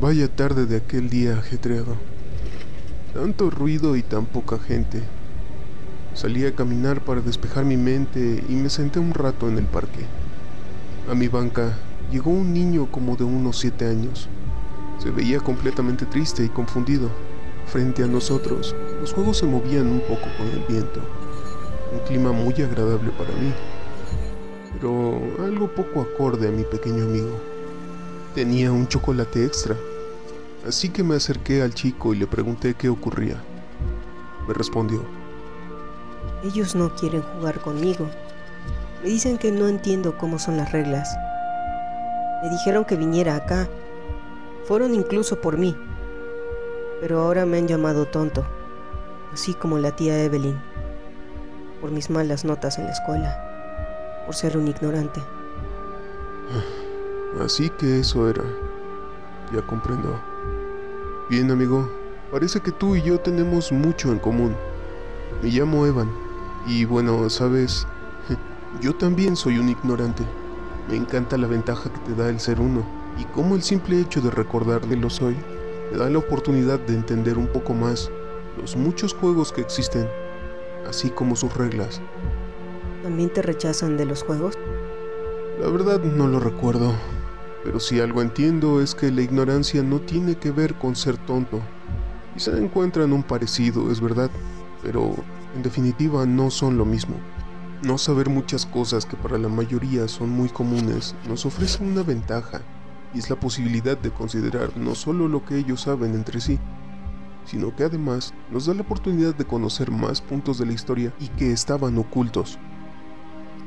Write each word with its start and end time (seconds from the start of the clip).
Vaya 0.00 0.28
tarde 0.28 0.64
de 0.64 0.78
aquel 0.78 1.10
día 1.10 1.38
ajetreado. 1.38 1.94
Tanto 3.12 3.50
ruido 3.50 3.96
y 3.96 4.02
tan 4.02 4.24
poca 4.24 4.58
gente. 4.58 5.02
Salí 6.14 6.46
a 6.46 6.54
caminar 6.54 7.02
para 7.04 7.20
despejar 7.20 7.66
mi 7.66 7.76
mente 7.76 8.42
y 8.48 8.54
me 8.54 8.70
senté 8.70 8.98
un 8.98 9.12
rato 9.12 9.46
en 9.46 9.58
el 9.58 9.66
parque. 9.66 10.06
A 11.10 11.14
mi 11.14 11.28
banca 11.28 11.76
llegó 12.10 12.30
un 12.30 12.54
niño 12.54 12.90
como 12.90 13.14
de 13.16 13.24
unos 13.24 13.58
siete 13.58 13.86
años. 13.86 14.30
Se 14.98 15.10
veía 15.10 15.38
completamente 15.38 16.06
triste 16.06 16.42
y 16.46 16.48
confundido. 16.48 17.10
Frente 17.66 18.02
a 18.02 18.06
nosotros, 18.06 18.74
los 19.02 19.12
juegos 19.12 19.36
se 19.36 19.44
movían 19.44 19.86
un 19.86 20.00
poco 20.00 20.28
con 20.38 20.46
el 20.46 20.64
viento. 20.66 21.02
Un 21.92 21.98
clima 22.06 22.32
muy 22.32 22.54
agradable 22.54 23.10
para 23.18 23.32
mí, 23.32 23.52
pero 24.72 25.20
algo 25.44 25.68
poco 25.74 26.00
acorde 26.00 26.48
a 26.48 26.50
mi 26.50 26.64
pequeño 26.64 27.04
amigo. 27.04 27.49
Tenía 28.40 28.72
un 28.72 28.88
chocolate 28.88 29.44
extra, 29.44 29.76
así 30.66 30.88
que 30.88 31.02
me 31.02 31.14
acerqué 31.14 31.60
al 31.60 31.74
chico 31.74 32.14
y 32.14 32.18
le 32.18 32.26
pregunté 32.26 32.72
qué 32.72 32.88
ocurría. 32.88 33.36
Me 34.48 34.54
respondió. 34.54 35.04
Ellos 36.42 36.74
no 36.74 36.94
quieren 36.94 37.20
jugar 37.20 37.60
conmigo. 37.60 38.08
Me 39.02 39.10
dicen 39.10 39.36
que 39.36 39.52
no 39.52 39.68
entiendo 39.68 40.16
cómo 40.16 40.38
son 40.38 40.56
las 40.56 40.72
reglas. 40.72 41.14
Me 42.42 42.48
dijeron 42.48 42.86
que 42.86 42.96
viniera 42.96 43.36
acá. 43.36 43.68
Fueron 44.64 44.94
incluso 44.94 45.42
por 45.42 45.58
mí. 45.58 45.76
Pero 47.02 47.20
ahora 47.20 47.44
me 47.44 47.58
han 47.58 47.68
llamado 47.68 48.06
tonto, 48.06 48.46
así 49.34 49.52
como 49.52 49.76
la 49.76 49.94
tía 49.94 50.24
Evelyn, 50.24 50.58
por 51.82 51.90
mis 51.90 52.08
malas 52.08 52.46
notas 52.46 52.78
en 52.78 52.86
la 52.86 52.92
escuela, 52.92 54.22
por 54.24 54.34
ser 54.34 54.56
un 54.56 54.66
ignorante. 54.66 55.20
Así 57.38 57.70
que 57.70 58.00
eso 58.00 58.28
era. 58.28 58.42
Ya 59.52 59.62
comprendo. 59.62 60.20
Bien, 61.28 61.50
amigo. 61.50 61.88
Parece 62.32 62.60
que 62.60 62.72
tú 62.72 62.96
y 62.96 63.02
yo 63.02 63.18
tenemos 63.20 63.70
mucho 63.70 64.10
en 64.10 64.18
común. 64.18 64.56
Me 65.42 65.50
llamo 65.50 65.86
Evan. 65.86 66.10
Y 66.66 66.84
bueno, 66.84 67.30
sabes, 67.30 67.86
yo 68.80 68.94
también 68.94 69.36
soy 69.36 69.58
un 69.58 69.68
ignorante. 69.68 70.24
Me 70.88 70.96
encanta 70.96 71.38
la 71.38 71.46
ventaja 71.46 71.90
que 71.90 71.98
te 72.00 72.14
da 72.14 72.28
el 72.28 72.40
ser 72.40 72.60
uno. 72.60 72.84
Y 73.18 73.24
cómo 73.26 73.54
el 73.54 73.62
simple 73.62 74.00
hecho 74.00 74.20
de 74.20 74.30
recordar 74.30 74.80
que 74.80 74.96
lo 74.96 75.10
soy, 75.10 75.36
me 75.90 75.98
da 75.98 76.08
la 76.08 76.18
oportunidad 76.18 76.78
de 76.80 76.94
entender 76.94 77.38
un 77.38 77.46
poco 77.46 77.74
más 77.74 78.10
los 78.60 78.76
muchos 78.76 79.14
juegos 79.14 79.52
que 79.52 79.60
existen, 79.60 80.08
así 80.88 81.10
como 81.10 81.36
sus 81.36 81.54
reglas. 81.56 82.00
¿También 83.02 83.32
te 83.32 83.42
rechazan 83.42 83.96
de 83.96 84.04
los 84.04 84.22
juegos? 84.22 84.54
La 85.60 85.68
verdad 85.68 86.00
no 86.00 86.28
lo 86.28 86.40
recuerdo. 86.40 86.94
Pero 87.62 87.78
si 87.78 88.00
algo 88.00 88.22
entiendo 88.22 88.80
es 88.80 88.94
que 88.94 89.10
la 89.10 89.22
ignorancia 89.22 89.82
no 89.82 90.00
tiene 90.00 90.36
que 90.36 90.50
ver 90.50 90.74
con 90.76 90.96
ser 90.96 91.18
tonto. 91.18 91.60
Quizá 92.34 92.56
encuentran 92.56 93.12
un 93.12 93.22
parecido, 93.22 93.90
es 93.90 94.00
verdad, 94.00 94.30
pero 94.82 95.14
en 95.54 95.62
definitiva 95.62 96.24
no 96.24 96.50
son 96.50 96.78
lo 96.78 96.84
mismo. 96.86 97.16
No 97.82 97.98
saber 97.98 98.28
muchas 98.28 98.64
cosas 98.64 99.04
que 99.04 99.16
para 99.16 99.38
la 99.38 99.48
mayoría 99.48 100.08
son 100.08 100.30
muy 100.30 100.48
comunes 100.48 101.14
nos 101.28 101.44
ofrece 101.44 101.82
una 101.82 102.02
ventaja, 102.02 102.62
y 103.12 103.18
es 103.18 103.28
la 103.28 103.36
posibilidad 103.36 103.98
de 103.98 104.10
considerar 104.10 104.76
no 104.76 104.94
solo 104.94 105.28
lo 105.28 105.44
que 105.44 105.56
ellos 105.56 105.82
saben 105.82 106.14
entre 106.14 106.40
sí, 106.40 106.58
sino 107.44 107.74
que 107.74 107.84
además 107.84 108.32
nos 108.50 108.66
da 108.66 108.74
la 108.74 108.82
oportunidad 108.82 109.34
de 109.34 109.44
conocer 109.44 109.90
más 109.90 110.20
puntos 110.20 110.58
de 110.58 110.66
la 110.66 110.72
historia 110.72 111.12
y 111.18 111.28
que 111.28 111.52
estaban 111.52 111.98
ocultos. 111.98 112.58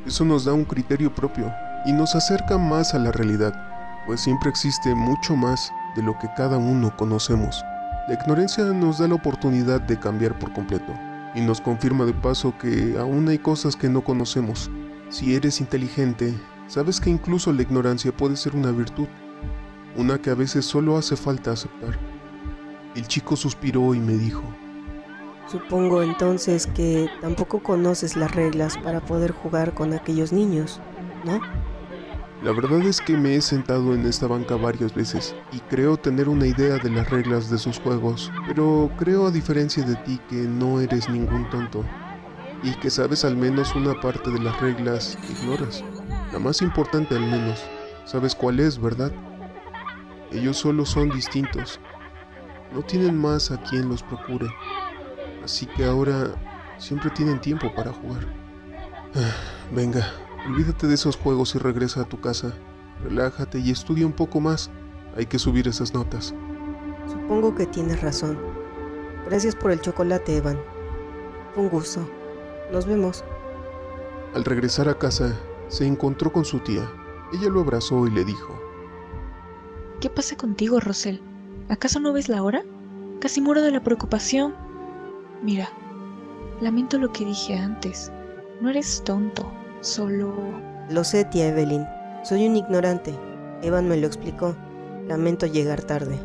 Eso 0.06 0.26
nos 0.26 0.46
da 0.46 0.54
un 0.54 0.66
criterio 0.66 1.14
propio 1.14 1.52
y 1.86 1.92
nos 1.92 2.16
acerca 2.16 2.58
más 2.58 2.94
a 2.94 3.00
la 3.00 3.12
realidad 3.12 3.63
pues 4.06 4.22
siempre 4.22 4.50
existe 4.50 4.94
mucho 4.96 5.36
más 5.36 5.72
de 5.96 6.04
lo 6.04 6.18
que 6.20 6.30
cada 6.36 6.58
uno 6.58 6.96
conocemos. 6.96 7.64
La 8.08 8.16
ignorancia 8.16 8.66
nos 8.66 9.00
da 9.00 9.08
la 9.08 9.16
oportunidad 9.16 9.82
de 9.82 9.98
cambiar 9.98 10.38
por 10.38 10.52
completo 10.54 10.94
y 11.36 11.42
nos 11.42 11.62
confirma 11.62 12.06
de 12.06 12.14
paso 12.14 12.54
que 12.58 12.96
aún 13.00 13.28
hay 13.30 13.40
cosas 13.40 13.76
que 13.76 13.90
no 13.90 14.02
conocemos. 14.04 14.70
Si 15.10 15.36
eres 15.36 15.62
inteligente, 15.62 16.34
sabes 16.68 17.00
que 17.00 17.10
incluso 17.10 17.54
la 17.54 17.62
ignorancia 17.62 18.12
puede 18.12 18.36
ser 18.36 18.56
una 18.56 18.72
virtud, 18.72 19.08
una 19.96 20.18
que 20.20 20.30
a 20.30 20.36
veces 20.36 20.66
solo 20.66 20.98
hace 20.98 21.16
falta 21.16 21.52
aceptar. 21.52 21.98
El 22.96 23.08
chico 23.08 23.36
suspiró 23.36 23.96
y 23.96 24.00
me 24.00 24.14
dijo, 24.14 24.44
Supongo 25.48 26.02
entonces 26.02 26.68
que 26.68 27.10
tampoco 27.22 27.60
conoces 27.60 28.16
las 28.16 28.34
reglas 28.34 28.78
para 28.78 29.02
poder 29.02 29.32
jugar 29.32 29.74
con 29.74 29.94
aquellos 29.94 30.32
niños, 30.32 30.80
¿no? 31.26 31.40
La 32.44 32.52
verdad 32.52 32.82
es 32.82 33.00
que 33.00 33.16
me 33.16 33.36
he 33.36 33.42
sentado 33.42 33.94
en 33.94 34.06
esta 34.06 34.28
banca 34.28 34.58
varias 34.58 34.94
veces 34.94 35.34
y 35.54 35.62
creo 35.62 35.96
tener 35.96 36.28
una 36.28 36.46
idea 36.46 36.78
de 36.78 36.90
las 36.90 37.10
reglas 37.10 37.50
de 37.50 37.58
sus 37.58 37.80
juegos, 37.80 38.30
pero 38.46 38.92
creo 38.98 39.28
a 39.28 39.32
diferencia 39.32 39.82
de 39.86 39.96
ti 39.96 40.20
que 40.28 40.36
no 40.36 40.82
eres 40.82 41.08
ningún 41.08 41.50
tonto 41.50 41.86
y 42.62 42.72
que 42.82 42.90
sabes 42.90 43.24
al 43.24 43.38
menos 43.38 43.74
una 43.76 43.98
parte 44.02 44.30
de 44.30 44.40
las 44.40 44.60
reglas 44.60 45.18
que 45.26 45.32
ignoras. 45.32 45.86
La 46.34 46.40
más 46.40 46.62
importante 46.62 47.16
al 47.16 47.22
menos. 47.22 47.64
Sabes 48.04 48.36
cuál 48.36 48.60
es, 48.60 48.78
¿verdad? 48.78 49.14
Ellos 50.34 50.58
solo 50.58 50.86
son 50.86 51.12
distintos. 51.12 51.80
No 52.74 52.82
tienen 52.82 53.18
más 53.18 53.52
a 53.52 53.62
quien 53.64 53.88
los 53.88 54.04
procure. 54.04 54.48
Así 55.46 55.66
que 55.66 55.86
ahora 55.86 56.36
siempre 56.78 57.10
tienen 57.12 57.40
tiempo 57.40 57.74
para 57.74 57.94
jugar. 57.94 58.28
venga, 59.72 60.06
Olvídate 60.48 60.88
de 60.88 60.96
esos 60.96 61.16
juegos 61.16 61.56
y 61.56 61.60
regresa 61.60 62.02
a 62.02 62.06
tu 62.06 62.20
casa. 62.20 62.54
Relájate 63.04 63.60
y 63.60 63.72
estudia 63.72 64.06
un 64.06 64.12
poco 64.12 64.40
más. 64.40 64.70
Hay 65.16 65.26
que 65.26 65.40
subir 65.40 65.68
esas 65.68 65.94
notas. 65.94 66.34
Supongo 67.08 67.56
que 67.56 67.66
tienes 67.66 68.02
razón. 68.02 68.38
Gracias 69.26 69.56
por 69.56 69.72
el 69.72 69.80
chocolate, 69.80 70.38
Evan. 70.38 70.60
un 71.56 71.70
gusto. 71.70 72.08
Nos 72.72 72.86
vemos. 72.86 73.24
Al 74.34 74.44
regresar 74.44 74.90
a 74.90 74.98
casa, 74.98 75.34
se 75.70 75.86
encontró 75.86 76.32
con 76.32 76.44
su 76.44 76.60
tía. 76.60 76.90
Ella 77.32 77.50
lo 77.50 77.62
abrazó 77.62 78.06
y 78.08 78.12
le 78.12 78.26
dijo. 78.26 78.60
¿Qué 80.02 80.10
pasa 80.10 80.36
contigo, 80.36 80.80
Rosel? 80.80 81.22
¿Acaso 81.70 82.00
no 82.00 82.12
ves 82.12 82.28
la 82.28 82.44
hora? 82.44 82.64
Casi 83.22 83.40
muero 83.40 83.62
de 83.62 83.72
la 83.72 83.82
preocupación. 83.82 84.54
Mira, 85.42 85.70
lamento 86.60 86.98
lo 86.98 87.14
que 87.14 87.26
dije 87.26 87.58
antes. 87.58 88.12
No 88.60 88.70
eres 88.70 89.02
tonto. 89.06 89.50
Solo... 89.84 90.34
Lo 90.90 91.04
sé, 91.04 91.26
tía 91.26 91.50
Evelyn. 91.50 91.86
Soy 92.24 92.48
un 92.48 92.56
ignorante. 92.56 93.14
Evan 93.62 93.90
me 93.90 93.98
lo 93.98 94.08
explicó. 94.08 94.56
Lamento 95.10 95.46
llegar 95.46 95.82
tarde. 95.82 96.18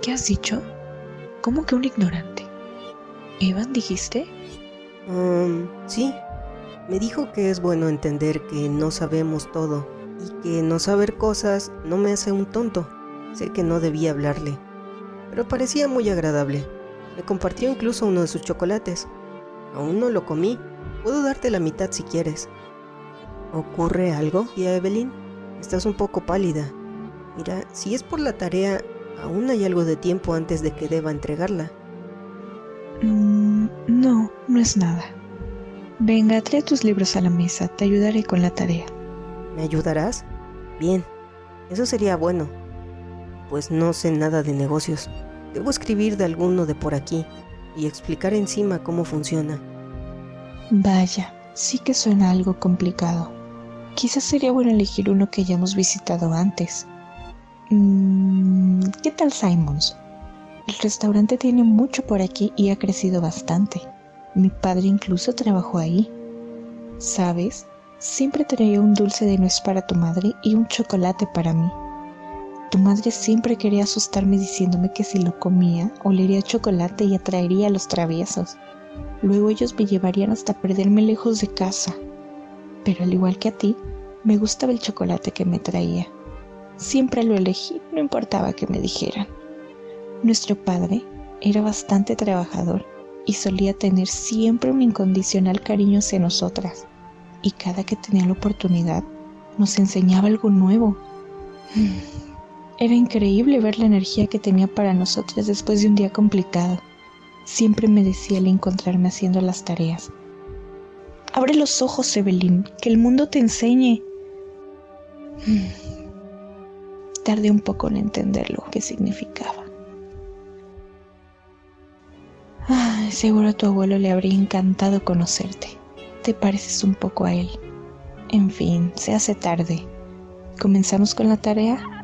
¿Qué 0.00 0.12
has 0.12 0.24
dicho? 0.26 0.62
¿Cómo 1.42 1.66
que 1.66 1.74
un 1.74 1.84
ignorante? 1.84 2.46
¿Evan 3.38 3.74
dijiste? 3.74 4.26
Um, 5.06 5.68
sí. 5.86 6.14
Me 6.88 6.98
dijo 6.98 7.30
que 7.32 7.50
es 7.50 7.60
bueno 7.60 7.90
entender 7.90 8.46
que 8.46 8.70
no 8.70 8.90
sabemos 8.90 9.52
todo 9.52 9.86
y 10.18 10.30
que 10.42 10.62
no 10.62 10.78
saber 10.78 11.18
cosas 11.18 11.70
no 11.84 11.98
me 11.98 12.12
hace 12.12 12.32
un 12.32 12.46
tonto. 12.46 12.88
Sé 13.34 13.50
que 13.50 13.62
no 13.62 13.78
debía 13.78 14.12
hablarle, 14.12 14.58
pero 15.28 15.46
parecía 15.46 15.86
muy 15.86 16.08
agradable. 16.08 16.66
Me 17.14 17.22
compartió 17.22 17.68
incluso 17.68 18.06
uno 18.06 18.22
de 18.22 18.26
sus 18.26 18.40
chocolates. 18.40 19.06
Aún 19.74 20.00
no 20.00 20.08
lo 20.08 20.24
comí. 20.24 20.58
Puedo 21.02 21.22
darte 21.22 21.50
la 21.50 21.60
mitad 21.60 21.90
si 21.90 22.04
quieres. 22.04 22.48
¿Ocurre 23.52 24.12
algo, 24.12 24.46
tía 24.54 24.76
Evelyn? 24.76 25.12
Estás 25.60 25.84
un 25.84 25.94
poco 25.94 26.24
pálida. 26.24 26.70
Mira, 27.36 27.64
si 27.72 27.94
es 27.94 28.02
por 28.02 28.20
la 28.20 28.32
tarea, 28.32 28.80
aún 29.22 29.50
hay 29.50 29.64
algo 29.64 29.84
de 29.84 29.96
tiempo 29.96 30.34
antes 30.34 30.62
de 30.62 30.70
que 30.70 30.88
deba 30.88 31.10
entregarla. 31.10 31.70
Mm, 33.02 33.66
no, 33.88 34.30
no 34.46 34.60
es 34.60 34.76
nada. 34.76 35.04
Venga, 35.98 36.40
trae 36.40 36.62
tus 36.62 36.84
libros 36.84 37.16
a 37.16 37.20
la 37.20 37.30
mesa, 37.30 37.68
te 37.68 37.84
ayudaré 37.84 38.24
con 38.24 38.40
la 38.40 38.50
tarea. 38.50 38.86
¿Me 39.56 39.62
ayudarás? 39.62 40.24
Bien, 40.78 41.04
eso 41.70 41.86
sería 41.86 42.16
bueno. 42.16 42.48
Pues 43.48 43.70
no 43.70 43.92
sé 43.92 44.12
nada 44.12 44.42
de 44.42 44.52
negocios. 44.52 45.10
Debo 45.54 45.70
escribir 45.70 46.16
de 46.16 46.24
alguno 46.24 46.66
de 46.66 46.74
por 46.74 46.94
aquí 46.94 47.26
y 47.76 47.86
explicar 47.86 48.32
encima 48.32 48.82
cómo 48.82 49.04
funciona. 49.04 49.60
Vaya, 50.70 51.34
sí 51.54 51.78
que 51.78 51.94
suena 51.94 52.30
algo 52.30 52.58
complicado. 52.58 53.39
Quizás 53.94 54.24
sería 54.24 54.52
bueno 54.52 54.70
elegir 54.70 55.10
uno 55.10 55.30
que 55.30 55.42
hayamos 55.42 55.74
visitado 55.74 56.32
antes. 56.32 56.86
Mm, 57.70 58.80
¿Qué 59.02 59.10
tal 59.10 59.32
Simons? 59.32 59.96
El 60.66 60.74
restaurante 60.82 61.36
tiene 61.36 61.64
mucho 61.64 62.02
por 62.06 62.22
aquí 62.22 62.52
y 62.56 62.70
ha 62.70 62.76
crecido 62.76 63.20
bastante. 63.20 63.80
Mi 64.34 64.48
padre 64.48 64.86
incluso 64.86 65.34
trabajó 65.34 65.78
ahí. 65.78 66.10
¿Sabes? 66.98 67.66
Siempre 67.98 68.44
traía 68.44 68.80
un 68.80 68.94
dulce 68.94 69.24
de 69.24 69.36
nuez 69.36 69.60
para 69.60 69.86
tu 69.86 69.94
madre 69.94 70.32
y 70.42 70.54
un 70.54 70.66
chocolate 70.68 71.26
para 71.34 71.52
mí. 71.52 71.70
Tu 72.70 72.78
madre 72.78 73.10
siempre 73.10 73.56
quería 73.56 73.82
asustarme 73.82 74.38
diciéndome 74.38 74.92
que 74.92 75.02
si 75.02 75.18
lo 75.18 75.38
comía, 75.38 75.92
olería 76.04 76.40
chocolate 76.40 77.04
y 77.04 77.16
atraería 77.16 77.66
a 77.66 77.70
los 77.70 77.88
traviesos. 77.88 78.56
Luego 79.22 79.50
ellos 79.50 79.74
me 79.76 79.86
llevarían 79.86 80.30
hasta 80.30 80.54
perderme 80.54 81.02
lejos 81.02 81.40
de 81.40 81.48
casa. 81.48 81.94
Pero 82.84 83.04
al 83.04 83.12
igual 83.12 83.38
que 83.38 83.48
a 83.48 83.56
ti, 83.56 83.76
me 84.24 84.36
gustaba 84.36 84.72
el 84.72 84.80
chocolate 84.80 85.30
que 85.30 85.44
me 85.44 85.58
traía. 85.58 86.06
Siempre 86.76 87.24
lo 87.24 87.34
elegí, 87.34 87.80
no 87.92 88.00
importaba 88.00 88.52
que 88.52 88.66
me 88.66 88.80
dijeran. 88.80 89.26
Nuestro 90.22 90.56
padre 90.56 91.02
era 91.40 91.62
bastante 91.62 92.16
trabajador 92.16 92.84
y 93.26 93.34
solía 93.34 93.72
tener 93.74 94.06
siempre 94.06 94.70
un 94.70 94.82
incondicional 94.82 95.60
cariño 95.60 95.98
hacia 95.98 96.18
nosotras. 96.18 96.86
Y 97.42 97.52
cada 97.52 97.84
que 97.84 97.96
tenía 97.96 98.26
la 98.26 98.32
oportunidad, 98.32 99.04
nos 99.56 99.78
enseñaba 99.78 100.28
algo 100.28 100.50
nuevo. 100.50 100.96
Era 102.78 102.94
increíble 102.94 103.60
ver 103.60 103.78
la 103.78 103.86
energía 103.86 104.26
que 104.26 104.38
tenía 104.38 104.66
para 104.66 104.94
nosotras 104.94 105.46
después 105.46 105.82
de 105.82 105.88
un 105.88 105.94
día 105.94 106.10
complicado. 106.10 106.78
Siempre 107.44 107.88
me 107.88 108.02
decía 108.02 108.38
al 108.38 108.46
encontrarme 108.46 109.08
haciendo 109.08 109.40
las 109.40 109.64
tareas. 109.64 110.10
Abre 111.32 111.54
los 111.54 111.80
ojos, 111.82 112.16
Evelyn, 112.16 112.64
que 112.80 112.88
el 112.88 112.98
mundo 112.98 113.28
te 113.28 113.38
enseñe. 113.38 114.02
Tardé 117.24 117.50
un 117.50 117.60
poco 117.60 117.88
en 117.88 117.96
entender 117.96 118.50
lo 118.50 118.64
que 118.70 118.80
significaba. 118.80 119.64
seguro 123.10 123.48
a 123.48 123.52
tu 123.52 123.66
abuelo 123.66 123.98
le 123.98 124.10
habría 124.10 124.34
encantado 124.34 125.04
conocerte. 125.04 125.68
Te 126.22 126.32
pareces 126.32 126.84
un 126.84 126.94
poco 126.94 127.24
a 127.24 127.34
él. 127.34 127.50
En 128.30 128.50
fin, 128.50 128.92
se 128.94 129.14
hace 129.14 129.34
tarde. 129.34 129.84
¿Comenzamos 130.60 131.14
con 131.14 131.28
la 131.28 131.36
tarea? 131.36 131.99